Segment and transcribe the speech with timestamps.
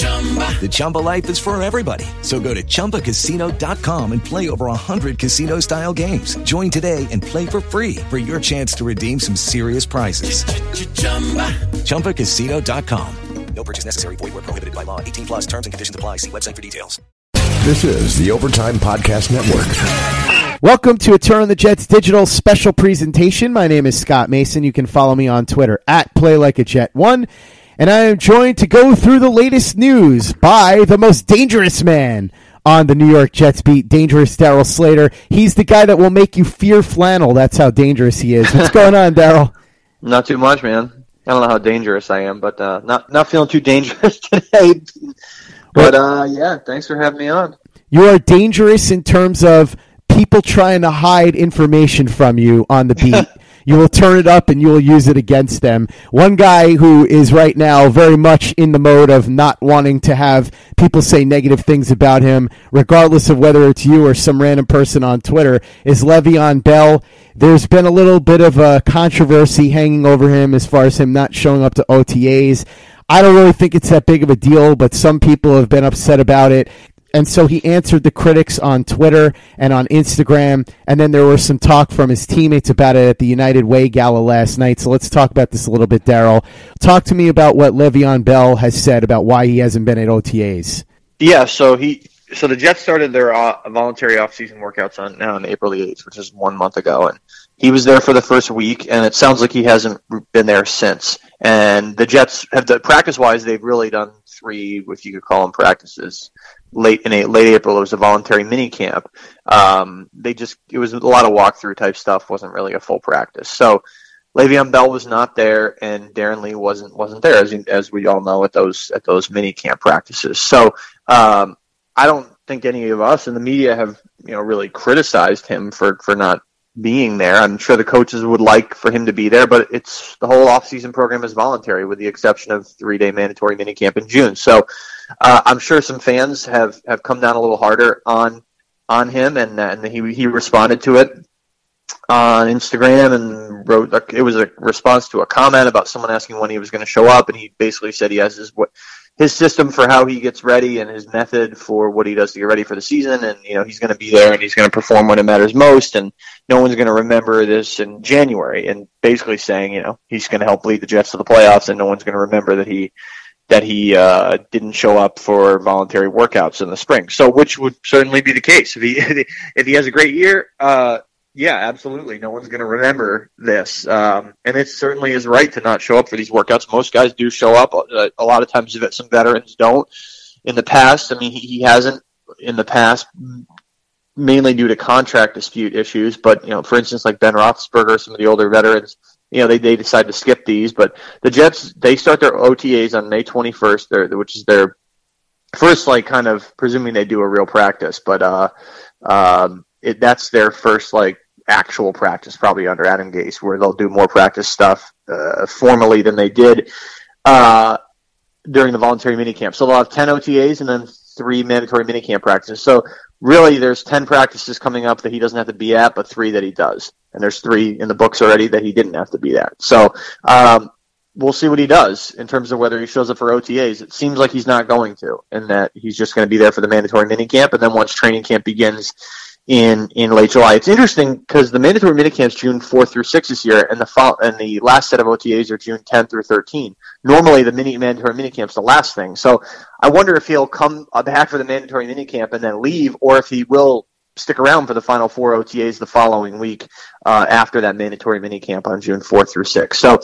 [0.00, 0.60] Chumba.
[0.60, 2.04] The Chumba life is for everybody.
[2.22, 6.36] So go to ChumbaCasino.com and play over 100 casino style games.
[6.42, 10.44] Join today and play for free for your chance to redeem some serious prizes.
[10.44, 11.48] Ch-ch-chumba.
[11.84, 13.54] ChumbaCasino.com.
[13.54, 14.16] No purchase necessary.
[14.16, 15.00] Void Voidware prohibited by law.
[15.00, 16.16] 18 plus terms and conditions apply.
[16.16, 17.00] See website for details.
[17.64, 20.62] This is the Overtime Podcast Network.
[20.62, 23.52] Welcome to a Turn on the Jets digital special presentation.
[23.52, 24.62] My name is Scott Mason.
[24.62, 27.28] You can follow me on Twitter at PlayLikeAJet1
[27.80, 32.30] and I am joined to go through the latest news by the most dangerous man
[32.66, 35.10] on the New York Jets beat, Dangerous Daryl Slater.
[35.30, 37.32] He's the guy that will make you fear flannel.
[37.32, 38.52] That's how dangerous he is.
[38.54, 39.54] What's going on, Daryl?
[40.02, 40.92] Not too much, man.
[41.26, 44.80] I don't know how dangerous I am, but uh, not not feeling too dangerous today.
[45.74, 47.56] But uh, yeah, thanks for having me on.
[47.90, 49.76] You are dangerous in terms of
[50.08, 53.26] people trying to hide information from you on the beat.
[53.64, 55.88] you will turn it up and you will use it against them.
[56.10, 60.14] One guy who is right now very much in the mode of not wanting to
[60.14, 64.66] have people say negative things about him, regardless of whether it's you or some random
[64.66, 67.04] person on Twitter, is Le'Veon Bell.
[67.34, 71.12] There's been a little bit of a controversy hanging over him as far as him
[71.12, 72.66] not showing up to OTAs.
[73.08, 75.82] I don't really think it's that big of a deal, but some people have been
[75.82, 76.68] upset about it.
[77.12, 80.68] And so he answered the critics on Twitter and on Instagram.
[80.86, 83.88] And then there was some talk from his teammates about it at the United Way
[83.88, 84.80] Gala last night.
[84.80, 86.44] So let's talk about this a little bit, Daryl.
[86.78, 90.08] Talk to me about what Le'Veon Bell has said about why he hasn't been at
[90.08, 90.84] OTAs.
[91.18, 95.44] Yeah, so he so the Jets started their uh, voluntary off-season workouts on now on
[95.44, 97.18] April the eighth, which is one month ago, and
[97.56, 100.00] he was there for the first week, and it sounds like he hasn't
[100.32, 101.18] been there since.
[101.40, 105.52] And the Jets have the practice-wise, they've really done three, if you could call them
[105.52, 106.30] practices.
[106.72, 109.08] Late in a, late April, it was a voluntary mini camp.
[109.46, 113.00] Um, they just it was a lot of walkthrough type stuff, wasn't really a full
[113.00, 113.48] practice.
[113.48, 113.82] So
[114.36, 118.20] Le'Veon Bell was not there, and Darron Lee wasn't wasn't there, as as we all
[118.20, 120.38] know at those at those mini camp practices.
[120.38, 120.74] So
[121.08, 121.56] um,
[121.96, 125.72] I don't think any of us in the media have you know really criticized him
[125.72, 126.42] for for not
[126.80, 127.36] being there.
[127.36, 130.48] I'm sure the coaches would like for him to be there, but it's the whole
[130.48, 134.36] off-season program is voluntary, with the exception of three-day mandatory minicamp in June.
[134.36, 134.66] So
[135.20, 138.42] uh, I'm sure some fans have have come down a little harder on
[138.88, 141.26] on him, and and he he responded to it
[142.08, 146.50] on Instagram and wrote it was a response to a comment about someone asking when
[146.50, 148.70] he was going to show up, and he basically said he has his what
[149.20, 152.38] his system for how he gets ready and his method for what he does to
[152.38, 154.54] get ready for the season, and you know he's going to be there and he's
[154.54, 156.10] going to perform when it matters most, and
[156.48, 160.40] no one's going to remember this in January, and basically saying you know he's going
[160.40, 162.66] to help lead the Jets to the playoffs, and no one's going to remember that
[162.66, 162.92] he
[163.50, 167.10] that he uh, didn't show up for voluntary workouts in the spring.
[167.10, 168.92] So, which would certainly be the case if he
[169.54, 170.46] if he has a great year.
[170.58, 171.00] Uh,
[171.34, 172.18] yeah, absolutely.
[172.18, 175.98] No one's going to remember this, um, and it certainly is right to not show
[175.98, 176.70] up for these workouts.
[176.72, 177.72] Most guys do show up.
[177.74, 179.88] Uh, a lot of times, some veterans don't.
[180.44, 182.02] In the past, I mean, he, he hasn't
[182.40, 183.06] in the past,
[184.16, 186.16] mainly due to contract dispute issues.
[186.16, 188.96] But you know, for instance, like Ben Roethlisberger, some of the older veterans,
[189.30, 190.72] you know, they they decide to skip these.
[190.72, 194.76] But the Jets they start their OTAs on May 21st, which is their
[195.56, 198.48] first like kind of presuming they do a real practice, but uh,
[199.02, 201.18] um, it, that's their first like
[201.48, 206.16] actual practice, probably under Adam Gase, where they'll do more practice stuff uh, formally than
[206.16, 206.70] they did
[207.24, 207.78] uh,
[208.50, 209.54] during the voluntary minicamp.
[209.54, 210.86] So they'll have 10 OTAs and then
[211.16, 212.62] three mandatory minicamp practices.
[212.62, 212.84] So
[213.20, 216.30] really, there's 10 practices coming up that he doesn't have to be at, but three
[216.32, 216.92] that he does.
[217.12, 219.60] And there's three in the books already that he didn't have to be at.
[219.60, 219.92] So
[220.26, 220.70] um,
[221.14, 223.82] we'll see what he does in terms of whether he shows up for OTAs.
[223.82, 226.52] It seems like he's not going to, and that he's just going to be there
[226.52, 228.94] for the mandatory minicamp, and then once training camp begins
[229.46, 230.54] in in late July.
[230.54, 234.16] It's interesting because the mandatory minicamps June 4th through 6th this year, and the fo-
[234.22, 236.74] and the last set of OTAs are June 10th through 13.
[237.04, 239.16] Normally, the mini mandatory minicamp's the last thing.
[239.16, 239.42] So
[239.80, 243.18] I wonder if he'll come uh, back for the mandatory minicamp and then leave, or
[243.18, 243.86] if he will
[244.20, 246.66] stick around for the final four OTAs the following week
[247.06, 249.74] uh, after that mandatory minicamp on June 4th through 6th.
[249.74, 249.94] So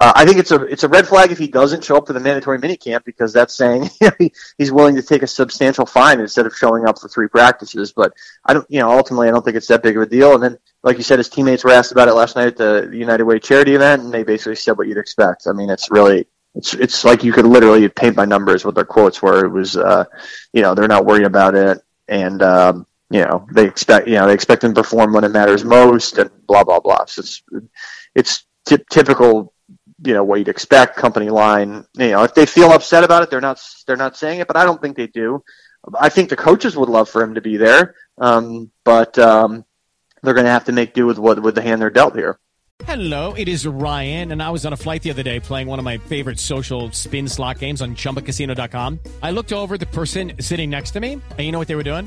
[0.00, 2.12] uh, I think it's a it's a red flag if he doesn't show up for
[2.12, 3.90] the mandatory minicamp because that's saying
[4.58, 7.92] he's willing to take a substantial fine instead of showing up for three practices.
[7.92, 8.12] But
[8.44, 10.34] I don't, you know, ultimately I don't think it's that big of a deal.
[10.34, 12.90] And then, like you said, his teammates were asked about it last night at the
[12.92, 15.46] United Way charity event, and they basically said what you'd expect.
[15.46, 16.26] I mean, it's really
[16.56, 19.44] it's it's like you could literally paint by numbers what their quotes were.
[19.44, 20.04] It was, uh,
[20.52, 24.26] you know, they're not worried about it, and um, you know they expect you know
[24.26, 27.04] they expect him to perform when it matters most, and blah blah blah.
[27.06, 27.42] So it's
[28.14, 29.52] it's t- typical,
[30.04, 31.84] you know, what you'd expect company line.
[31.96, 34.56] You know, if they feel upset about it, they're not they're not saying it, but
[34.56, 35.42] I don't think they do.
[35.98, 39.64] I think the coaches would love for him to be there, um, but um,
[40.22, 42.38] they're going to have to make do with what with the hand they're dealt here.
[42.84, 45.78] Hello, it is Ryan, and I was on a flight the other day playing one
[45.78, 49.00] of my favorite social spin slot games on chumbacasino.com.
[49.22, 51.82] I looked over the person sitting next to me, and you know what they were
[51.82, 52.06] doing?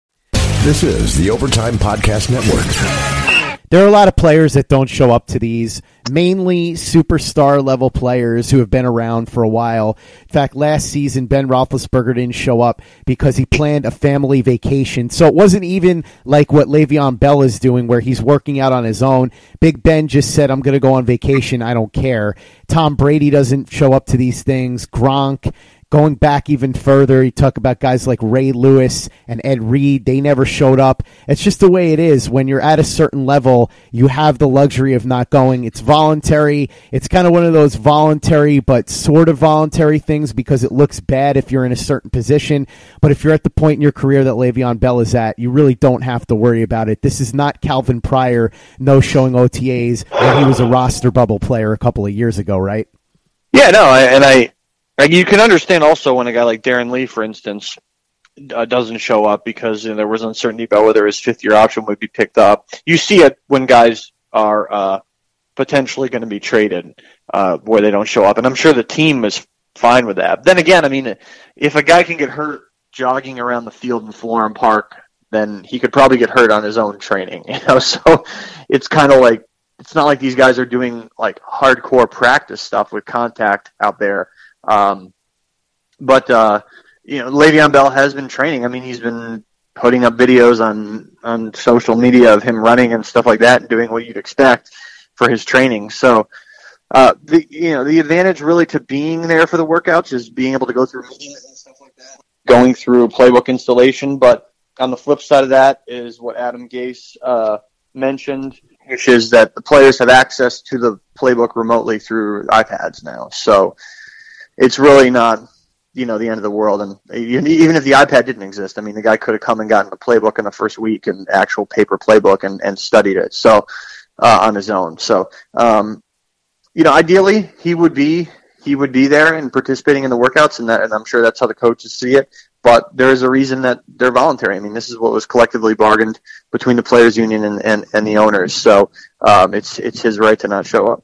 [0.63, 3.61] This is the Overtime Podcast Network.
[3.71, 5.81] There are a lot of players that don't show up to these,
[6.11, 9.97] mainly superstar level players who have been around for a while.
[10.21, 15.09] In fact, last season, Ben Roethlisberger didn't show up because he planned a family vacation.
[15.09, 18.83] So it wasn't even like what Le'Veon Bell is doing, where he's working out on
[18.83, 19.31] his own.
[19.61, 21.63] Big Ben just said, I'm going to go on vacation.
[21.63, 22.35] I don't care.
[22.67, 24.85] Tom Brady doesn't show up to these things.
[24.85, 25.51] Gronk
[25.91, 30.05] Going back even further, you talk about guys like Ray Lewis and Ed Reed.
[30.05, 31.03] They never showed up.
[31.27, 32.29] It's just the way it is.
[32.29, 35.65] When you're at a certain level, you have the luxury of not going.
[35.65, 36.69] It's voluntary.
[36.93, 41.01] It's kind of one of those voluntary but sort of voluntary things because it looks
[41.01, 42.67] bad if you're in a certain position.
[43.01, 45.51] But if you're at the point in your career that Le'Veon Bell is at, you
[45.51, 47.01] really don't have to worry about it.
[47.01, 51.73] This is not Calvin Pryor no showing OTAs when he was a roster bubble player
[51.73, 52.87] a couple of years ago, right?
[53.51, 54.53] Yeah, no, and I
[55.01, 57.75] like you can understand also when a guy like Darron Lee, for instance,
[58.53, 61.55] uh, doesn't show up because you know, there was uncertainty about whether his fifth year
[61.55, 62.69] option would be picked up.
[62.85, 64.99] You see it when guys are uh,
[65.55, 67.01] potentially going to be traded
[67.33, 69.45] uh, where they don't show up, and I'm sure the team is
[69.75, 70.43] fine with that.
[70.43, 71.15] Then again, I mean,
[71.55, 72.61] if a guy can get hurt
[72.91, 74.93] jogging around the field in Florham Park,
[75.31, 77.45] then he could probably get hurt on his own training.
[77.49, 78.23] You know, so
[78.69, 79.43] it's kind of like
[79.79, 84.29] it's not like these guys are doing like hardcore practice stuff with contact out there.
[84.63, 85.13] Um,
[85.99, 86.61] but uh,
[87.03, 88.65] you know, Le'Veon Bell has been training.
[88.65, 89.43] I mean, he's been
[89.73, 93.69] putting up videos on on social media of him running and stuff like that, and
[93.69, 94.71] doing what you'd expect
[95.15, 95.89] for his training.
[95.89, 96.27] So,
[96.89, 100.53] uh, the you know, the advantage really to being there for the workouts is being
[100.53, 104.17] able to go through meetings and stuff like that, going through playbook installation.
[104.17, 107.59] But on the flip side of that is what Adam Gase uh,
[107.93, 113.29] mentioned, which is that the players have access to the playbook remotely through iPads now.
[113.29, 113.75] So
[114.57, 115.47] it's really not
[115.93, 116.81] you know the end of the world.
[116.81, 119.69] And even if the iPad didn't exist, I mean, the guy could have come and
[119.69, 123.33] gotten the playbook in the first week and actual paper playbook and, and studied it.
[123.33, 123.65] So
[124.19, 124.97] uh, on his own.
[124.97, 126.01] So um,
[126.73, 128.29] you know, ideally he would be
[128.63, 131.39] he would be there and participating in the workouts, and that, and I'm sure that's
[131.39, 132.33] how the coaches see it.
[132.63, 134.55] But there is a reason that they're voluntary.
[134.55, 136.19] I mean, this is what was collectively bargained
[136.51, 138.53] between the players' union and, and, and the owners.
[138.53, 141.03] So um, it's it's his right to not show up.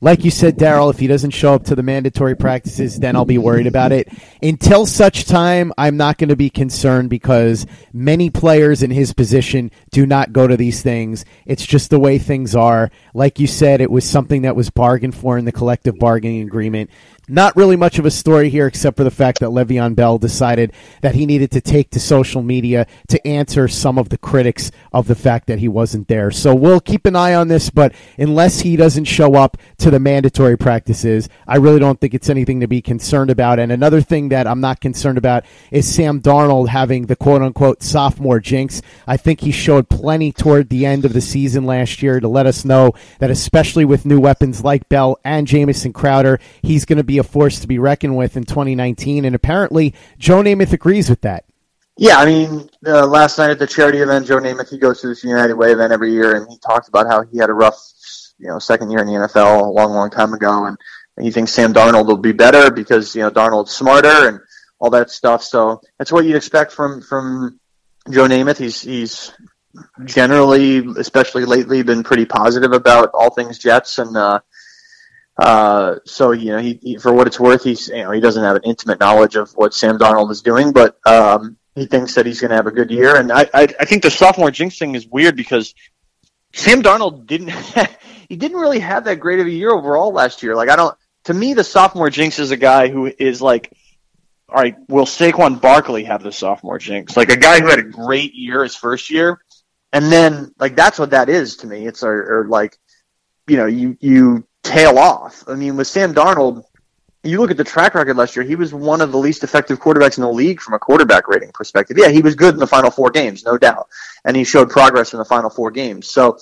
[0.00, 3.24] Like you said, Daryl, if he doesn't show up to the mandatory practices, then I'll
[3.24, 4.08] be worried about it.
[4.42, 9.70] Until such time, I'm not going to be concerned because many players in his position
[9.90, 11.24] do not go to these things.
[11.46, 12.90] It's just the way things are.
[13.14, 16.90] Like you said, it was something that was bargained for in the collective bargaining agreement.
[17.26, 20.74] Not really much of a story here, except for the fact that Le'Veon Bell decided
[21.00, 25.06] that he needed to take to social media to answer some of the critics of
[25.06, 26.30] the fact that he wasn't there.
[26.30, 29.98] So we'll keep an eye on this, but unless he doesn't show up to the
[29.98, 33.58] mandatory practices, I really don't think it's anything to be concerned about.
[33.58, 37.82] And another thing that I'm not concerned about is Sam Darnold having the quote unquote
[37.82, 38.82] sophomore jinx.
[39.06, 42.44] I think he showed plenty toward the end of the season last year to let
[42.44, 47.04] us know that, especially with new weapons like Bell and Jamison Crowder, he's going to
[47.04, 49.24] be a force to be reckoned with in 2019.
[49.24, 51.44] And apparently, Joe Namath agrees with that.
[51.96, 55.08] Yeah, I mean, uh, last night at the charity event, Joe Namath, he goes to
[55.08, 57.80] this United Way event every year, and he talked about how he had a rough,
[58.38, 60.76] you know, second year in the NFL a long, long time ago, and
[61.20, 64.40] he thinks Sam Darnold will be better because you know Darnold's smarter and
[64.80, 65.44] all that stuff.
[65.44, 67.60] So that's what you'd expect from from
[68.10, 68.58] Joe Namath.
[68.58, 69.32] He's he's
[70.04, 74.40] generally, especially lately, been pretty positive about all things Jets, and uh,
[75.36, 78.42] uh, so you know, he, he, for what it's worth, he's you know he doesn't
[78.42, 82.26] have an intimate knowledge of what Sam Darnold is doing, but um, he thinks that
[82.26, 83.16] he's going to have a good year.
[83.16, 85.74] And I, I I think the sophomore jinx thing is weird because
[86.52, 87.50] Sam Darnold didn't
[88.28, 90.54] he didn't really have that great of a year overall last year.
[90.54, 93.72] Like I don't to me the sophomore jinx is a guy who is like
[94.48, 97.16] all right, will Saquon Barkley have the sophomore jinx?
[97.16, 99.40] Like a guy who had a great year his first year,
[99.92, 101.86] and then like that's what that is to me.
[101.86, 102.78] It's or, or like
[103.48, 105.44] you know you you tail off.
[105.46, 106.64] I mean, with Sam Darnold,
[107.22, 109.80] you look at the track record last year, he was one of the least effective
[109.80, 111.96] quarterbacks in the league from a quarterback rating perspective.
[111.98, 113.88] Yeah, he was good in the final four games, no doubt.
[114.24, 116.08] And he showed progress in the final four games.
[116.08, 116.38] So,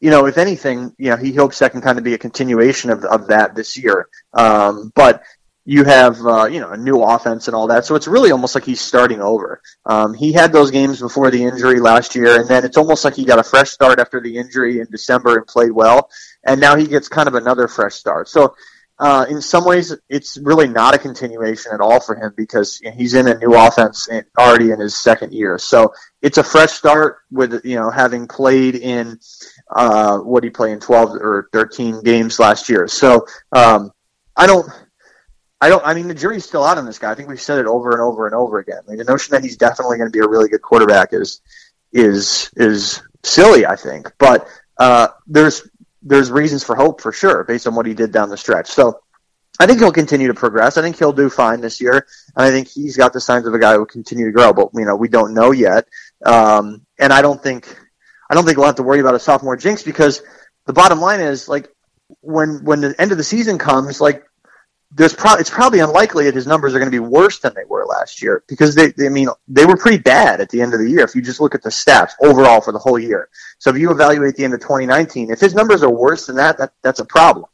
[0.00, 2.90] you know, if anything, you know, he hopes that can kind of be a continuation
[2.90, 4.08] of, of that this year.
[4.34, 5.22] Um, but
[5.70, 7.84] you have, uh, you know, a new offense and all that.
[7.84, 9.60] So it's really almost like he's starting over.
[9.84, 13.14] Um, he had those games before the injury last year, and then it's almost like
[13.14, 16.08] he got a fresh start after the injury in December and played well
[16.44, 18.28] and now he gets kind of another fresh start.
[18.28, 18.54] So,
[18.98, 22.90] uh, in some ways, it's really not a continuation at all for him because you
[22.90, 25.56] know, he's in a new offense already in his second year.
[25.56, 29.20] So it's a fresh start with you know having played in
[29.70, 32.88] uh, what he played in twelve or thirteen games last year.
[32.88, 33.92] So um,
[34.36, 34.68] I don't.
[35.60, 35.84] I don't.
[35.84, 37.10] I mean, the jury's still out on this guy.
[37.10, 38.82] I think we've said it over and over and over again.
[38.86, 41.40] The notion that he's definitely going to be a really good quarterback is
[41.92, 43.66] is is silly.
[43.66, 44.46] I think, but
[44.78, 45.68] uh, there's
[46.02, 48.68] there's reasons for hope for sure based on what he did down the stretch.
[48.68, 49.00] So
[49.58, 50.76] I think he'll continue to progress.
[50.76, 53.54] I think he'll do fine this year, and I think he's got the signs of
[53.54, 54.52] a guy who will continue to grow.
[54.52, 55.88] But you know, we don't know yet,
[56.24, 57.76] um, and I don't think
[58.30, 60.22] I don't think we'll have to worry about a sophomore jinx because
[60.66, 61.68] the bottom line is like
[62.20, 64.24] when when the end of the season comes, like
[64.90, 67.64] there's pro- it's probably unlikely that his numbers are going to be worse than they
[67.68, 70.72] were last year because they, they I mean they were pretty bad at the end
[70.72, 73.28] of the year if you just look at the stats overall for the whole year.
[73.58, 76.58] So if you evaluate the end of 2019, if his numbers are worse than that,
[76.58, 77.46] that that's a problem.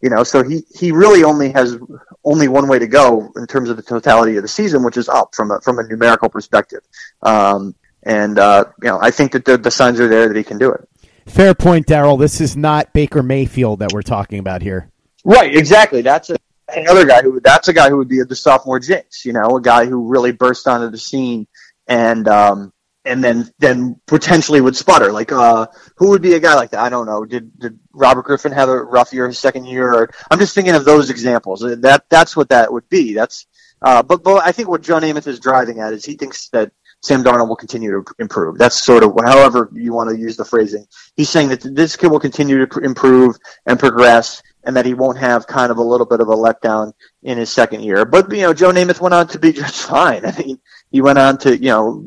[0.00, 1.78] You know, so he he really only has
[2.24, 5.08] only one way to go in terms of the totality of the season, which is
[5.08, 6.80] up from a from a numerical perspective.
[7.22, 10.42] Um, and uh, you know, I think that the, the signs are there that he
[10.42, 10.88] can do it.
[11.26, 12.18] Fair point, Daryl.
[12.18, 14.90] This is not Baker Mayfield that we're talking about here.
[15.24, 16.02] Right, exactly.
[16.02, 16.36] That's a
[16.76, 19.60] another guy who that's a guy who would be the sophomore jinx, you know, a
[19.60, 21.46] guy who really burst onto the scene
[21.86, 22.72] and um
[23.04, 25.12] and then then potentially would sputter.
[25.12, 26.80] Like uh who would be a guy like that?
[26.80, 27.24] I don't know.
[27.24, 29.92] Did did Robert Griffin have a rough year his second year?
[29.92, 31.60] Or, I'm just thinking of those examples.
[31.60, 33.14] That that's what that would be.
[33.14, 33.46] That's
[33.80, 36.72] uh but but I think what Joe Namath is driving at is he thinks that
[37.02, 38.58] Sam Darnold will continue to improve.
[38.58, 40.86] That's sort of however you want to use the phrasing.
[41.16, 43.36] He's saying that this kid will continue to improve
[43.66, 46.92] and progress and that he won't have kind of a little bit of a letdown
[47.22, 48.04] in his second year.
[48.04, 50.24] But you know, Joe Namath went on to be just fine.
[50.24, 50.58] I mean,
[50.90, 52.04] he went on to you know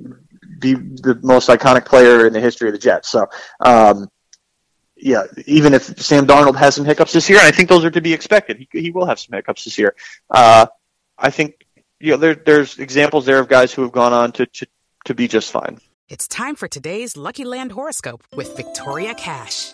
[0.60, 3.10] be the most iconic player in the history of the Jets.
[3.10, 3.28] So.
[3.60, 4.10] Um,
[4.98, 8.02] yeah, even if Sam Darnold has some hiccups this year, I think those are to
[8.02, 9.94] be expected, he, he will have some hiccups this year.
[10.30, 10.68] Uh,
[11.18, 11.66] I think
[12.00, 14.68] you know there, there's examples there of guys who have gone on to, to
[15.06, 15.80] to be just fine.
[16.08, 19.74] It's time for today's Lucky Land horoscope with Victoria Cash.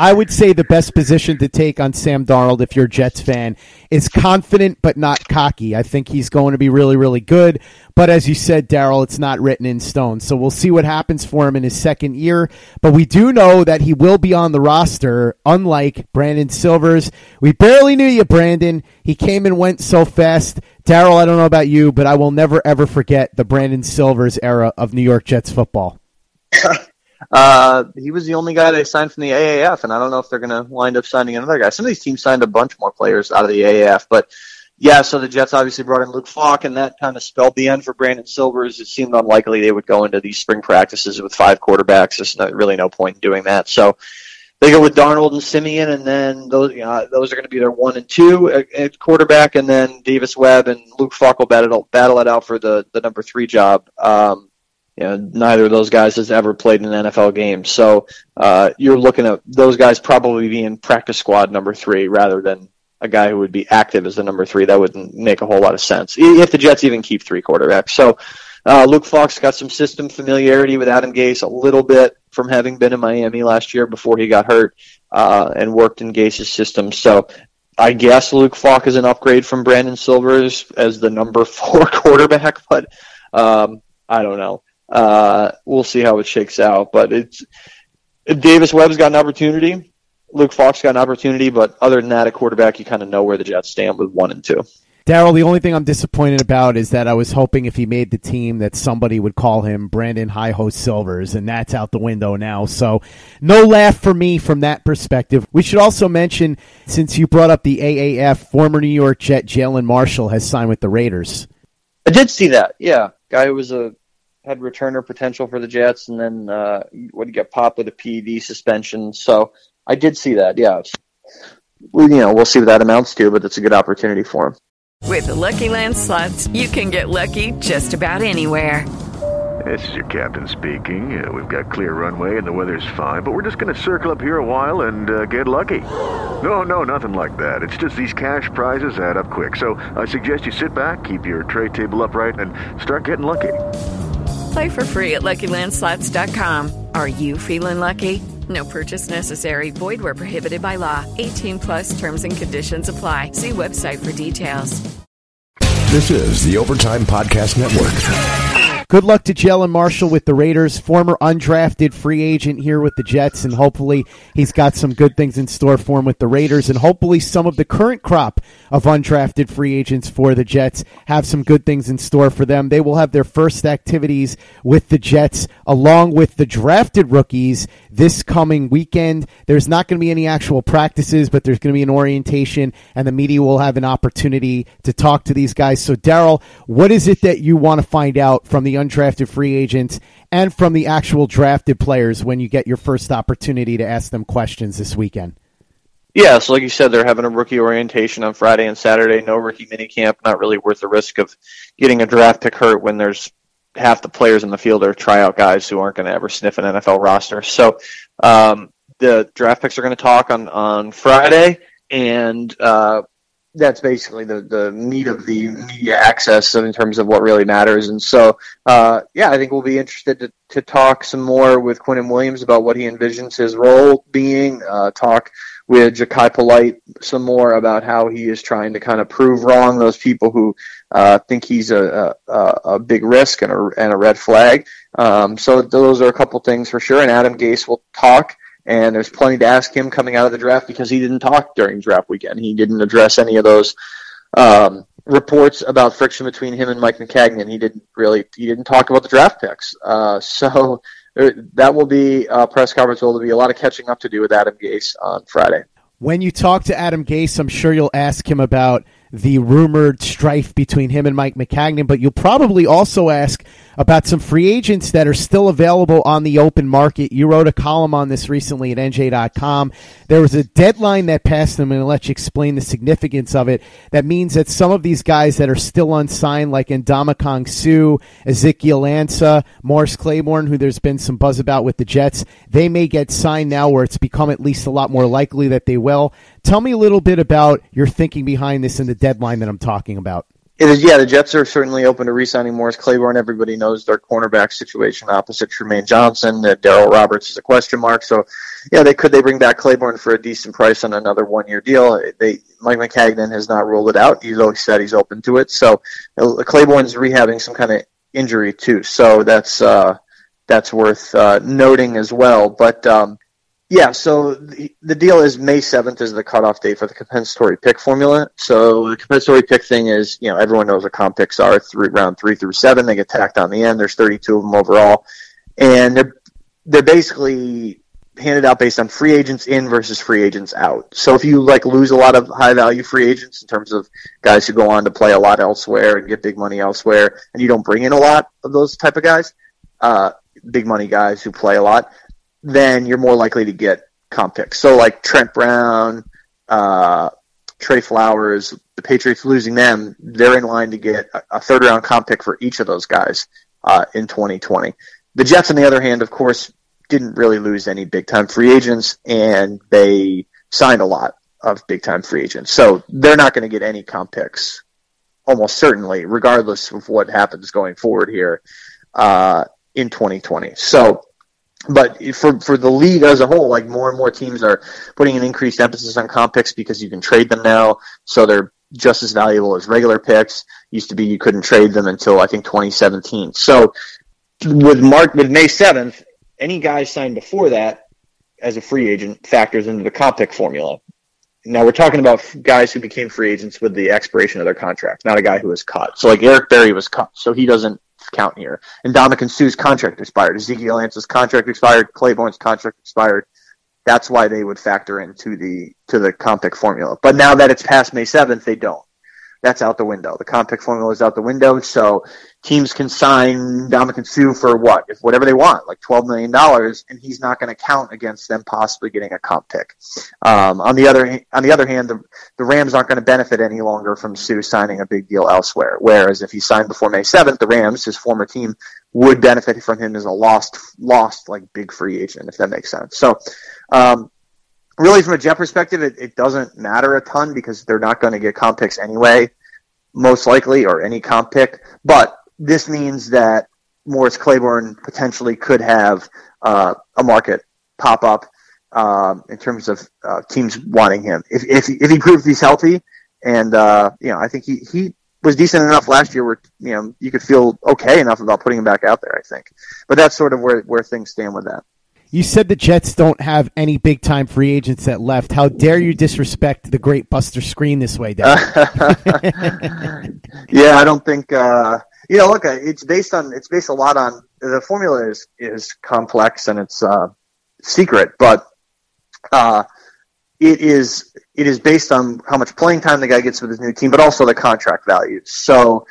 [0.00, 3.20] I would say the best position to take on Sam Darnold, if you're a Jets
[3.20, 3.58] fan,
[3.90, 5.76] is confident but not cocky.
[5.76, 7.60] I think he's going to be really, really good.
[7.94, 10.20] But as you said, Daryl, it's not written in stone.
[10.20, 12.50] So we'll see what happens for him in his second year.
[12.80, 17.10] But we do know that he will be on the roster, unlike Brandon Silvers.
[17.42, 18.82] We barely knew you, Brandon.
[19.04, 20.60] He came and went so fast.
[20.84, 24.38] Daryl, I don't know about you, but I will never, ever forget the Brandon Silvers
[24.42, 26.00] era of New York Jets football.
[27.30, 30.18] Uh, he was the only guy they signed from the AAF, and I don't know
[30.18, 31.70] if they're going to wind up signing another guy.
[31.70, 34.30] Some of these teams signed a bunch more players out of the AAF, but
[34.82, 37.68] yeah, so the Jets obviously brought in Luke Falk, and that kind of spelled the
[37.68, 38.80] end for Brandon Silvers.
[38.80, 42.16] It seemed unlikely they would go into these spring practices with five quarterbacks.
[42.16, 43.68] There's no, really no point in doing that.
[43.68, 43.98] So
[44.60, 47.50] they go with Darnold and Siemian, and then those you know, those are going to
[47.50, 51.46] be their one and two at, quarterback, and then Davis Webb and Luke Falk will
[51.46, 53.90] battle battle it out for the the number three job.
[53.98, 54.49] Um,
[55.00, 57.64] you know, neither of those guys has ever played an NFL game.
[57.64, 62.68] So uh, you're looking at those guys probably being practice squad number three rather than
[63.00, 64.66] a guy who would be active as the number three.
[64.66, 67.90] That wouldn't make a whole lot of sense if the Jets even keep three quarterbacks.
[67.90, 68.18] So
[68.66, 72.76] uh, Luke Falk's got some system familiarity with Adam Gase a little bit from having
[72.76, 74.76] been in Miami last year before he got hurt
[75.10, 76.92] uh, and worked in Gase's system.
[76.92, 77.26] So
[77.78, 82.58] I guess Luke Falk is an upgrade from Brandon Silvers as the number four quarterback,
[82.68, 82.92] but
[83.32, 84.62] um, I don't know.
[84.90, 86.92] Uh, we'll see how it shakes out.
[86.92, 87.44] But it's
[88.26, 89.92] Davis Webb's got an opportunity.
[90.32, 93.24] Luke Falk's got an opportunity, but other than that, at quarterback, you kind of know
[93.24, 94.62] where the Jets stand with one and two.
[95.06, 98.10] Daryl, the only thing I'm disappointed about is that I was hoping if he made
[98.10, 101.98] the team that somebody would call him Brandon High Ho Silvers, and that's out the
[101.98, 102.66] window now.
[102.66, 103.00] So,
[103.40, 105.46] no laugh for me from that perspective.
[105.52, 109.84] We should also mention, since you brought up the AAF, former New York Jet Jalen
[109.84, 111.48] Marshall has signed with the Raiders.
[112.06, 112.74] I did see that.
[112.78, 113.94] Yeah, guy who was a
[114.50, 118.42] had returner potential for the Jets, and then uh, would get popped with a PED
[118.42, 119.12] suspension.
[119.12, 119.52] So
[119.86, 120.58] I did see that.
[120.58, 120.82] Yeah,
[121.92, 124.48] we, you know, we'll see what that amounts to, but it's a good opportunity for
[124.48, 124.56] him.
[125.06, 128.86] With the Lucky Land slots, you can get lucky just about anywhere.
[129.64, 131.22] This is your captain speaking.
[131.22, 134.10] Uh, we've got clear runway and the weather's fine, but we're just going to circle
[134.10, 135.80] up here a while and uh, get lucky.
[135.80, 137.62] No, no, nothing like that.
[137.62, 139.56] It's just these cash prizes add up quick.
[139.56, 143.52] So I suggest you sit back, keep your tray table upright, and start getting lucky.
[144.52, 146.86] Play for free at LuckyLandSlots.com.
[146.94, 148.22] Are you feeling lucky?
[148.48, 149.70] No purchase necessary.
[149.70, 151.04] Void where prohibited by law.
[151.18, 153.32] 18 plus terms and conditions apply.
[153.32, 154.80] See website for details.
[155.90, 158.49] This is the Overtime Podcast Network.
[158.90, 163.04] Good luck to Jalen Marshall with the Raiders, former undrafted free agent here with the
[163.04, 166.68] Jets, and hopefully he's got some good things in store for him with the Raiders,
[166.68, 171.24] and hopefully some of the current crop of undrafted free agents for the Jets have
[171.24, 172.68] some good things in store for them.
[172.68, 178.24] They will have their first activities with the Jets along with the drafted rookies this
[178.24, 179.28] coming weekend.
[179.46, 182.72] There's not going to be any actual practices, but there's going to be an orientation,
[182.96, 185.80] and the media will have an opportunity to talk to these guys.
[185.80, 189.54] So, Daryl, what is it that you want to find out from the undrafted free
[189.54, 190.00] agents
[190.32, 194.24] and from the actual drafted players when you get your first opportunity to ask them
[194.24, 195.34] questions this weekend?
[196.14, 199.24] Yeah, so like you said, they're having a rookie orientation on Friday and Saturday.
[199.24, 200.16] No rookie minicamp.
[200.24, 201.36] Not really worth the risk of
[201.78, 203.30] getting a draft pick hurt when there's
[203.76, 206.58] half the players in the field are tryout guys who aren't going to ever sniff
[206.58, 207.42] an NFL roster.
[207.42, 207.78] So
[208.22, 211.58] um, the draft picks are going to talk on on Friday,
[211.90, 213.02] and uh,
[213.54, 217.88] that's basically the the meat of the media access in terms of what really matters.
[217.88, 221.80] And so, uh, yeah, I think we'll be interested to, to talk some more with
[221.80, 224.62] Quinnen Williams about what he envisions his role being.
[224.68, 225.30] Uh, talk
[225.66, 229.78] with Jachai Polite some more about how he is trying to kind of prove wrong
[229.78, 230.54] those people who
[230.90, 234.66] uh, think he's a, a, a big risk and a, and a red flag.
[234.98, 237.02] Um, so those are a couple things for sure.
[237.02, 238.36] And Adam Gase will talk
[238.66, 241.54] and there's plenty to ask him coming out of the draft because he didn't talk
[241.54, 242.40] during draft weekend.
[242.40, 243.74] He didn't address any of those
[244.36, 247.50] um, reports about friction between him and Mike Maccagnan.
[247.50, 249.74] He didn't really he didn't talk about the draft picks.
[249.82, 250.82] Uh, so
[251.14, 253.02] that will be a press conference.
[253.02, 255.64] Will be a lot of catching up to do with Adam Gase on Friday.
[255.98, 260.54] When you talk to Adam Gase, I'm sure you'll ask him about the rumored strife
[260.54, 263.44] between him and Mike Maccagnan, but you'll probably also ask
[263.76, 267.12] about some free agents that are still available on the open market.
[267.12, 269.72] You wrote a column on this recently at NJ.com.
[270.08, 271.58] There was a deadline that passed.
[271.58, 273.62] I'm going to let you explain the significance of it.
[273.90, 278.82] That means that some of these guys that are still unsigned, like Ndamukong Suh, Ezekiel
[278.82, 283.10] Ansah, Morris Claiborne, who there's been some buzz about with the Jets, they may get
[283.10, 286.12] signed now where it's become at least a lot more likely that they will.
[286.42, 289.58] Tell me a little bit about your thinking behind this and the deadline that I'm
[289.58, 290.26] talking about.
[290.60, 293.16] Is, yeah, the Jets are certainly open to re-signing Morris Claiborne.
[293.16, 296.42] Everybody knows their cornerback situation opposite Trumaine Johnson.
[296.42, 298.02] That Darryl Roberts is a question mark.
[298.02, 298.26] So,
[298.70, 301.98] yeah, they could they bring back Claiborne for a decent price on another one-year deal.
[302.18, 304.22] They Mike Maccagnan has not ruled it out.
[304.22, 305.50] He's always said he's open to it.
[305.50, 305.80] So,
[306.18, 308.82] uh, Claiborne's rehabbing some kind of injury too.
[308.82, 309.96] So that's uh,
[310.46, 312.50] that's worth uh, noting as well.
[312.50, 313.18] But um,
[313.70, 317.56] yeah, so the, the deal is May 7th is the cutoff date for the compensatory
[317.56, 318.28] pick formula.
[318.34, 321.88] So the compensatory pick thing is, you know, everyone knows what comp picks are three,
[321.88, 322.84] round three through seven.
[322.84, 323.78] They get tacked on the end.
[323.78, 325.04] There's 32 of them overall.
[325.56, 326.16] And they're,
[326.66, 327.80] they're basically
[328.18, 330.92] handed out based on free agents in versus free agents out.
[330.92, 333.88] So if you like lose a lot of high value free agents in terms of
[334.20, 337.40] guys who go on to play a lot elsewhere and get big money elsewhere, and
[337.40, 339.32] you don't bring in a lot of those type of guys,
[339.80, 340.10] uh,
[340.50, 341.92] big money guys who play a lot,
[342.42, 344.58] then you're more likely to get comp picks.
[344.58, 346.04] So like Trent Brown,
[346.48, 347.10] uh,
[347.58, 352.06] Trey Flowers, the Patriots losing them, they're in line to get a third round comp
[352.06, 353.28] pick for each of those guys
[353.62, 354.74] uh, in 2020.
[355.14, 356.52] The Jets, on the other hand, of course,
[356.88, 361.82] didn't really lose any big time free agents, and they signed a lot of big
[361.82, 362.52] time free agents.
[362.52, 364.64] So they're not going to get any comp picks,
[365.26, 368.42] almost certainly, regardless of what happens going forward here
[368.94, 370.54] uh, in 2020.
[370.56, 371.02] So
[371.68, 374.62] but for for the league as a whole, like more and more teams are
[374.96, 378.52] putting an increased emphasis on comp picks because you can trade them now, so they're
[378.72, 380.44] just as valuable as regular picks.
[380.70, 383.34] Used to be you couldn't trade them until I think 2017.
[383.34, 383.74] So
[384.46, 386.02] with Mark with May 7th,
[386.38, 387.88] any guy signed before that
[388.40, 390.78] as a free agent factors into the comp pick formula.
[391.44, 395.04] Now we're talking about guys who became free agents with the expiration of their contract,
[395.04, 395.98] not a guy who was cut.
[395.98, 397.80] So like Eric Berry was cut, so he doesn't
[398.12, 398.60] count here.
[398.84, 400.36] And Ndamukong Suh's contract expired.
[400.36, 401.92] Ezekiel Ansah's contract expired.
[401.92, 403.26] Claiborne's contract expired.
[403.86, 406.98] That's why they would factor into the to the comp pick formula.
[407.02, 408.84] But now that it's past May seventh, they don't
[409.42, 410.16] that's out the window.
[410.18, 412.04] The comp pick formula is out the window, so
[412.42, 413.38] teams can sign
[413.70, 417.40] Ndamukong Suh for what, if whatever they want, like twelve million dollars, and he's not
[417.40, 419.74] going to count against them possibly getting a comp pick.
[420.22, 422.00] Um, on the other on the other hand, the
[422.36, 425.76] the Rams aren't going to benefit any longer from Suh signing a big deal elsewhere.
[425.78, 428.56] Whereas if he signed before May seventh, the Rams, his former team,
[428.92, 432.70] would benefit from him as a lost lost like big free agent, if that makes
[432.70, 432.96] sense.
[432.96, 433.18] So.
[433.72, 434.10] Um,
[434.78, 438.12] really, from a Jet perspective, it, it doesn't matter a ton because they're not going
[438.12, 439.30] to get comp picks anyway,
[439.94, 441.60] most likely, or any comp pick.
[441.84, 443.48] But this means that
[443.86, 446.08] Morris Claiborne potentially could have
[446.42, 447.42] uh, a market
[447.78, 448.26] pop up
[448.72, 451.22] um, in terms of uh, teams wanting him.
[451.30, 452.80] If, if, if he proves he's healthy,
[453.22, 456.72] and uh, you know, I think he, he was decent enough last year where you
[456.72, 459.16] know you could feel okay enough about putting him back out there.
[459.18, 459.52] I think,
[459.88, 461.64] but that's sort of where where things stand with that.
[462.12, 465.30] You said the Jets don't have any big time free agents that left.
[465.30, 468.36] How dare you disrespect the great Buster Skrine this way, Dad?
[470.50, 472.26] yeah, I don't think uh, you know.
[472.26, 476.58] Look, it's based on it's based a lot on the formula is is complex and
[476.58, 477.08] it's uh,
[477.62, 478.44] secret, but
[479.30, 479.62] uh,
[480.40, 483.60] it is it is based on how much playing time the guy gets with his
[483.60, 485.20] new team, but also the contract value.
[485.24, 485.86] So.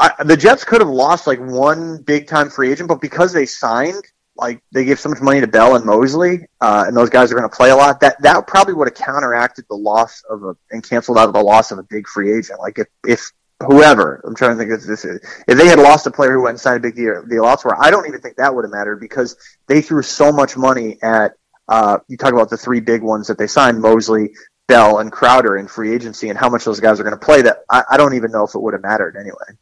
[0.00, 3.46] I, the Jets could have lost like one big time free agent, but because they
[3.46, 4.04] signed
[4.38, 7.34] like they gave so much money to Bell and Mosley, uh, and those guys are
[7.34, 8.00] going to play a lot.
[8.00, 11.72] That that probably would have counteracted the loss of a and canceled out the loss
[11.72, 12.60] of a big free agent.
[12.60, 13.32] Like if if
[13.66, 16.42] whoever I'm trying to think of this is, if they had lost a player who
[16.42, 18.70] went and signed a big deal, deal elsewhere, I don't even think that would have
[18.70, 21.34] mattered because they threw so much money at.
[21.66, 24.34] Uh, you talk about the three big ones that they signed: Mosley,
[24.68, 27.42] Bell, and Crowder in free agency, and how much those guys are going to play.
[27.42, 29.58] That I, I don't even know if it would have mattered anyway.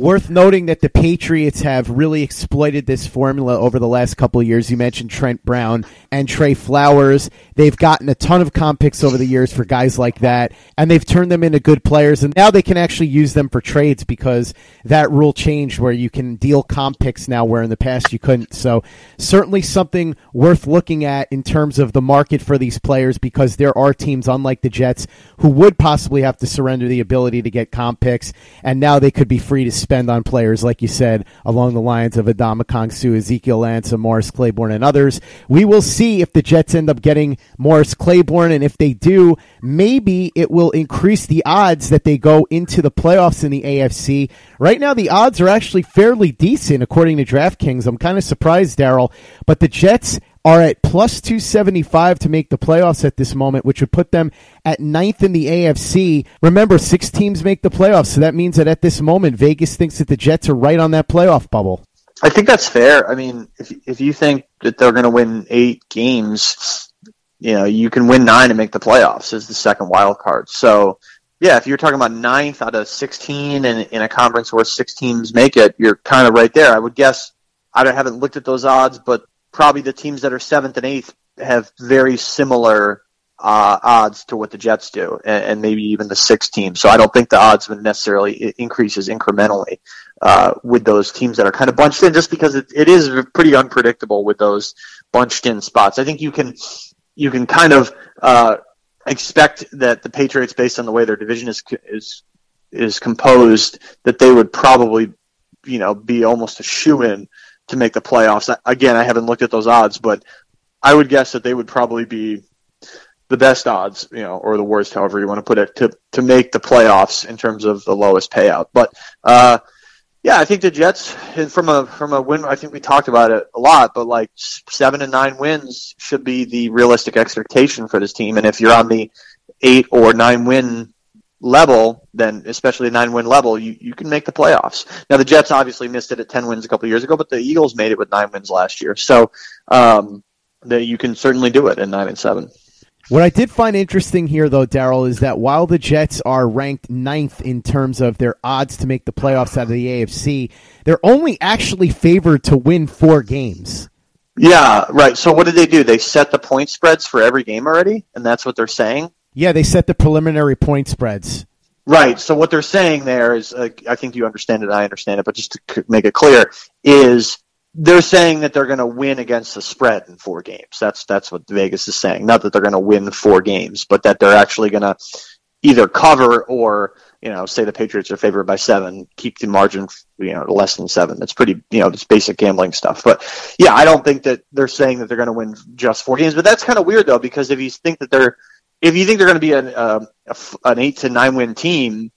[0.00, 4.46] Worth noting that the Patriots have really exploited this formula over the last couple of
[4.46, 4.70] years.
[4.70, 7.28] You mentioned Trent Brown and Trey Flowers.
[7.54, 10.90] They've gotten a ton of comp picks over the years for guys like that, and
[10.90, 12.22] they've turned them into good players.
[12.22, 14.54] And now they can actually use them for trades because
[14.86, 18.18] that rule changed where you can deal comp picks now, where in the past you
[18.18, 18.54] couldn't.
[18.54, 18.82] So
[19.18, 23.76] certainly something worth looking at in terms of the market for these players because there
[23.76, 25.06] are teams, unlike the Jets,
[25.40, 28.32] who would possibly have to surrender the ability to get comp picks,
[28.62, 31.80] and now they could be free to spend on players, like you said, along the
[31.80, 35.20] lines of Ndamukong Suh, Ezekiel Ansah, Morris Claiborne, and others.
[35.48, 39.36] We will see if the Jets end up getting Morris Claiborne, and if they do,
[39.60, 44.30] maybe it will increase the odds that they go into the playoffs in the AFC.
[44.60, 47.84] Right now, the odds are actually fairly decent according to DraftKings.
[47.84, 49.10] I'm kind of surprised, Daryl,
[49.44, 53.80] but the Jets are at plus 275 to make the playoffs at this moment, which
[53.80, 54.32] would put them
[54.64, 56.26] at ninth in the AFC.
[56.42, 59.98] Remember, six teams make the playoffs, so that means that at this moment, Vegas thinks
[59.98, 61.84] that the Jets are right on that playoff bubble.
[62.22, 63.08] I think that's fair.
[63.08, 66.92] I mean, if if you think that they're going to win eight games,
[67.38, 70.48] you know, you can win nine and make the playoffs as the second wild card.
[70.50, 70.98] So
[71.40, 74.94] yeah, if you're talking about ninth out of 16 and in a conference where six
[74.94, 76.74] teams make it, you're kind of right there.
[76.74, 77.32] I would guess,
[77.72, 81.14] I haven't looked at those odds, but probably the teams that are seventh and eighth
[81.38, 83.02] have very similar
[83.42, 86.78] uh, odds to what the Jets do, and, and, maybe even the six teams.
[86.78, 89.78] So I don't think the odds would necessarily increases incrementally
[90.20, 93.10] uh, with those teams that are kind of bunched in, just because it, it is
[93.32, 94.74] pretty unpredictable with those
[95.10, 95.98] bunched in spots.
[95.98, 96.54] I think you can
[97.14, 98.58] you can kind of uh,
[99.06, 102.22] expect that the Patriots, based on the way their division is is
[102.70, 105.14] is composed, that they would probably,
[105.64, 107.26] you know, be almost a shoe in
[107.70, 108.54] to make the playoffs.
[108.64, 110.24] Again, I haven't looked at those odds, but
[110.82, 112.42] I would guess that they would probably be
[113.28, 115.90] the best odds, you know, or the worst, however you want to put it, to
[116.12, 118.66] to make the playoffs in terms of the lowest payout.
[118.72, 119.58] But uh,
[120.22, 122.44] yeah, I think the Jets from a from a win.
[122.44, 126.24] I think we talked about it a lot, but like seven and nine wins should
[126.24, 128.36] be the realistic expectation for this team.
[128.36, 129.10] And if you're on the
[129.62, 130.92] eight or nine win
[131.40, 134.86] level, then especially a nine win level, you, you can make the playoffs.
[135.08, 137.38] Now the Jets obviously missed it at ten wins a couple years ago, but the
[137.38, 138.96] Eagles made it with nine wins last year.
[138.96, 139.30] So
[139.68, 140.22] um,
[140.62, 142.50] that you can certainly do it in nine and seven.
[143.08, 146.88] What I did find interesting here, though, Daryl, is that while the Jets are ranked
[146.88, 150.52] ninth in terms of their odds to make the playoffs out of the AFC,
[150.84, 153.88] they're only actually favored to win four games.
[154.36, 155.18] Yeah, right.
[155.18, 155.82] So what did they do?
[155.82, 159.10] They set the point spreads for every game already, and that's what they're saying.
[159.34, 161.46] Yeah, they set the preliminary point spreads.
[161.86, 162.20] Right.
[162.20, 164.70] So what they're saying there is, uh, I think you understand it.
[164.70, 166.52] I understand it, but just to make it clear,
[166.84, 167.38] is
[167.74, 170.78] they're saying that they're going to win against the spread in four games.
[170.80, 172.26] That's that's what Vegas is saying.
[172.26, 174.96] Not that they're going to win four games, but that they're actually going to
[175.62, 179.86] either cover or you know say the Patriots are favored by seven, keep the margin
[180.18, 181.18] you know less than seven.
[181.18, 183.04] That's pretty you know it's basic gambling stuff.
[183.04, 183.22] But
[183.58, 186.34] yeah, I don't think that they're saying that they're going to win just four games.
[186.34, 188.36] But that's kind of weird though because if you think that they're
[188.80, 190.06] if you think they're going to be an uh,
[190.64, 192.10] an eight to nine win team,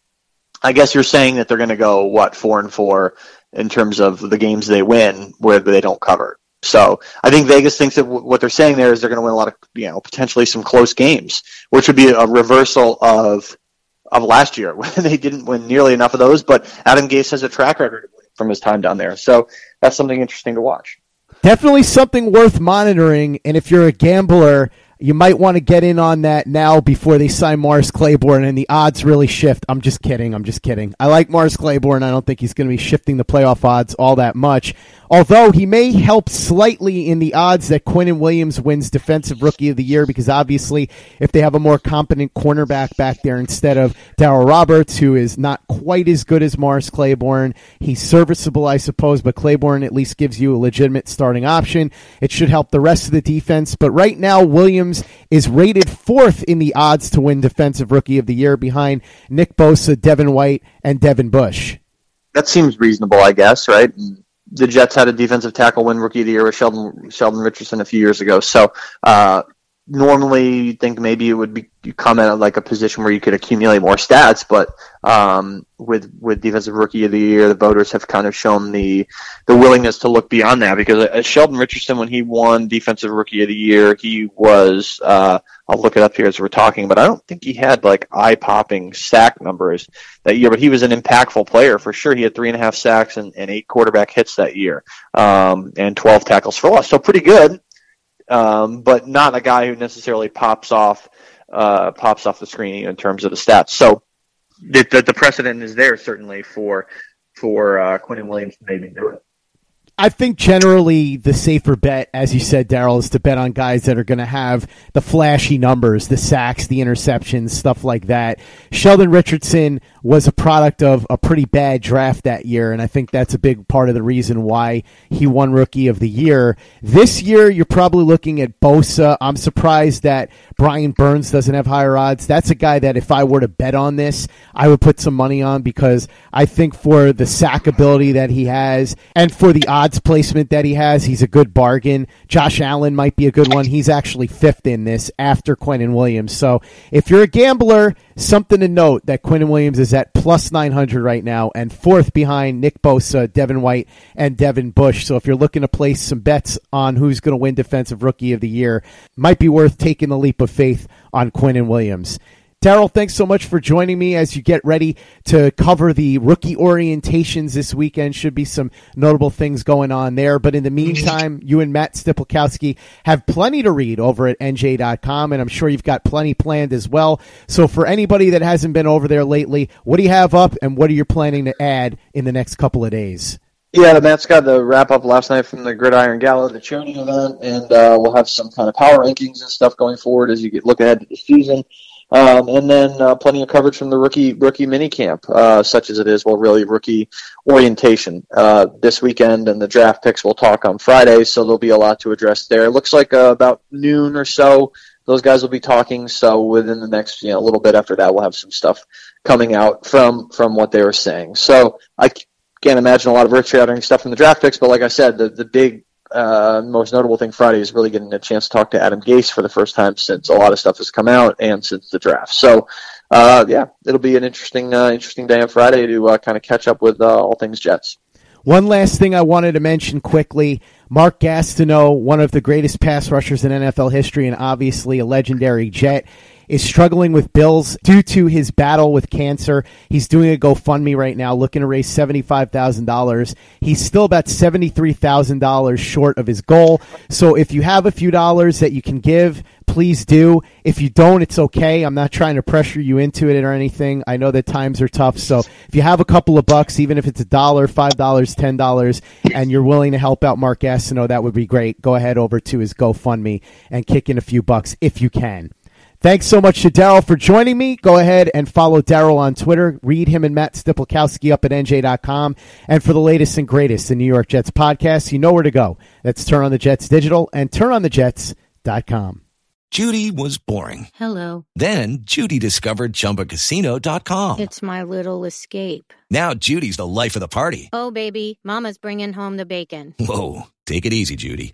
[0.61, 3.15] I guess you're saying that they're going to go what four and four
[3.51, 6.39] in terms of the games they win where they don't cover.
[6.63, 9.23] So I think Vegas thinks that w- what they're saying there is they're going to
[9.23, 12.97] win a lot of, you know, potentially some close games, which would be a reversal
[13.01, 13.55] of
[14.11, 16.43] of last year when they didn't win nearly enough of those.
[16.43, 19.49] But Adam Gase has a track record from his time down there, so
[19.81, 20.97] that's something interesting to watch.
[21.41, 23.39] Definitely something worth monitoring.
[23.43, 24.71] And if you're a gambler,
[25.03, 28.57] you might want to get in on that now before they sign Morris Claiborne and
[28.57, 29.65] the odds really shift.
[29.67, 30.33] I'm just kidding.
[30.33, 30.95] I'm just kidding.
[30.97, 32.03] I like Morris Claiborne.
[32.03, 34.73] I don't think he's going to be shifting the playoff odds all that much.
[35.11, 39.75] Although he may help slightly in the odds that Quinnen Williams wins Defensive Rookie of
[39.75, 40.89] the Year because obviously
[41.19, 45.37] if they have a more competent cornerback back there instead of Darryl Roberts, who is
[45.37, 50.17] not quite as good as Morris Claiborne, he's serviceable, I suppose, but Claiborne at least
[50.17, 51.91] gives you a legitimate starting option.
[52.21, 53.75] It should help the rest of the defense.
[53.75, 54.92] But right now, Williams
[55.31, 59.55] is rated fourth in the odds to win Defensive Rookie of the Year behind Nick
[59.55, 61.77] Bosa, Devin White, and Devin Bush.
[62.33, 63.91] That seems reasonable, I guess, right?
[64.53, 67.81] the Jets had a defensive tackle win rookie of the year with Sheldon Sheldon Richardson
[67.81, 68.39] a few years ago.
[68.39, 69.43] So uh,
[69.87, 73.19] normally you'd think maybe it would be you come at like a position where you
[73.19, 74.69] could accumulate more stats, but
[75.03, 79.05] um, with with defensive rookie of the year, the voters have kind of shown the
[79.45, 83.41] the willingness to look beyond that because uh, Sheldon Richardson, when he won defensive rookie
[83.41, 86.97] of the year, he was uh, I'll look it up here as we're talking, but
[86.97, 89.89] I don't think he had like eye popping sack numbers
[90.23, 92.15] that year, but he was an impactful player for sure.
[92.15, 95.73] He had three and a half sacks and, and eight quarterback hits that year, um,
[95.75, 97.59] and twelve tackles for loss, so pretty good
[98.29, 101.07] um, but not a guy who necessarily pops off
[101.51, 103.69] uh, pops off the screen in terms of the stats.
[103.69, 104.03] So
[104.61, 106.87] the, the, the precedent is there certainly for
[107.35, 109.23] for uh, Quinnen Williams to maybe do it.
[109.95, 113.83] I think generally the safer bet, as you said, Daryl, is to bet on guys
[113.83, 118.39] that are going to have the flashy numbers, the sacks, the interceptions, stuff like that.
[118.71, 123.09] Sheldon Richardson was a product of a pretty bad draft that year, and I think
[123.09, 126.57] that's a big part of the reason why he won Rookie of the Year.
[126.81, 129.15] This year, you're probably looking at Bosa.
[129.21, 132.27] I'm surprised that Brian Burns doesn't have higher odds.
[132.27, 135.13] That's a guy that if I were to bet on this, I would put some
[135.13, 139.67] money on because I think for the sack ability that he has and for the
[139.67, 142.07] odds placement that he has, he's a good bargain.
[142.27, 143.65] Josh Allen might be a good one.
[143.65, 146.35] He's actually fifth in this after Quinnen Williams.
[146.35, 146.61] So
[146.91, 151.23] if you're a gambler, something to note that Quinnen Williams is at plus 900 right
[151.23, 155.05] now and fourth behind Nick Bosa, Devin White, and Devin Bush.
[155.05, 158.33] So if you're looking to place some bets on who's going to win Defensive Rookie
[158.33, 158.83] of the Year,
[159.15, 162.19] might be worth taking the leap of faith on Quinnen Williams.
[162.63, 164.95] Daryl, thanks so much for joining me as you get ready
[165.25, 168.15] to cover the rookie orientations this weekend.
[168.15, 170.39] Should be some notable things going on there.
[170.39, 175.33] But in the meantime, you and Matt Stypulkoski have plenty to read over at NJ.com,
[175.33, 177.19] and I'm sure you've got plenty planned as well.
[177.49, 180.77] So for anybody that hasn't been over there lately, what do you have up, and
[180.77, 183.39] what are you planning to add in the next couple of days?
[183.73, 187.39] Yeah, Matt's got the wrap up last night from the Gridiron Gala, the charity event,
[187.41, 190.49] and uh, we'll have some kind of power rankings and stuff going forward as you
[190.49, 191.65] get look ahead to the season.
[192.13, 195.89] Um, and then uh, plenty of coverage from the rookie rookie mini camp, uh, such
[195.89, 197.09] as it is, well, really rookie
[197.49, 201.23] orientation uh, this weekend, and the draft picks we'll talk on Friday.
[201.23, 202.65] So there'll be a lot to address there.
[202.65, 204.73] It looks like uh, about noon or so,
[205.05, 206.07] those guys will be talking.
[206.07, 208.85] So within the next, you know, a little bit after that, we'll have some stuff
[209.23, 211.33] coming out from from what they were saying.
[211.33, 212.11] So I
[212.61, 214.87] can't imagine a lot of earth shattering stuff from the draft picks, but like I
[214.87, 218.57] said, the the big uh, most notable thing Friday is really getting a chance to
[218.57, 221.07] talk to Adam Gase for the first time since a lot of stuff has come
[221.07, 222.33] out and since the draft.
[222.33, 222.67] So,
[223.11, 226.43] uh, yeah, it'll be an interesting, uh, interesting day on Friday to uh, kind of
[226.43, 227.97] catch up with uh, all things Jets.
[228.43, 230.61] One last thing I wanted to mention quickly.
[230.89, 235.69] Mark Gastineau, one of the greatest pass rushers in NFL history and obviously a legendary
[235.69, 236.05] Jet,
[236.47, 239.63] is struggling with bills due to his battle with cancer.
[239.89, 243.35] He's doing a GoFundMe right now, looking to raise $75,000.
[243.61, 246.81] He's still about $73,000 short of his goal.
[247.09, 250.41] So if you have a few dollars that you can give, please do.
[250.63, 251.83] If you don't, it's okay.
[251.83, 254.03] I'm not trying to pressure you into it or anything.
[254.05, 255.17] I know that times are tough.
[255.17, 258.35] So if you have a couple of bucks, even if it's a dollar, five dollars,
[258.35, 259.01] ten dollars,
[259.33, 261.81] and you're willing to help out Mark Gastineau, that would be great.
[261.81, 265.51] Go ahead over to his GoFundMe and kick in a few bucks if you can.
[266.03, 267.77] Thanks so much to Darryl for joining me.
[267.77, 269.79] Go ahead and follow Darryl on Twitter.
[269.81, 272.35] Read him and Matt Stypulkoski up at NJ.com.
[272.67, 275.49] And for the latest and greatest in New York Jets podcasts, you know where to
[275.49, 275.77] go.
[276.03, 279.21] That's Turn on the Jets Digital and TurnOnTheJets.com.
[279.71, 280.89] Judy was boring.
[280.95, 281.45] Hello.
[281.55, 284.39] Then Judy discovered ChumbaCasino.com.
[284.41, 285.93] It's my little escape.
[286.11, 287.69] Now Judy's the life of the party.
[287.71, 289.95] Oh, baby, Mama's bringing home the bacon.
[289.99, 291.53] Whoa, take it easy, Judy.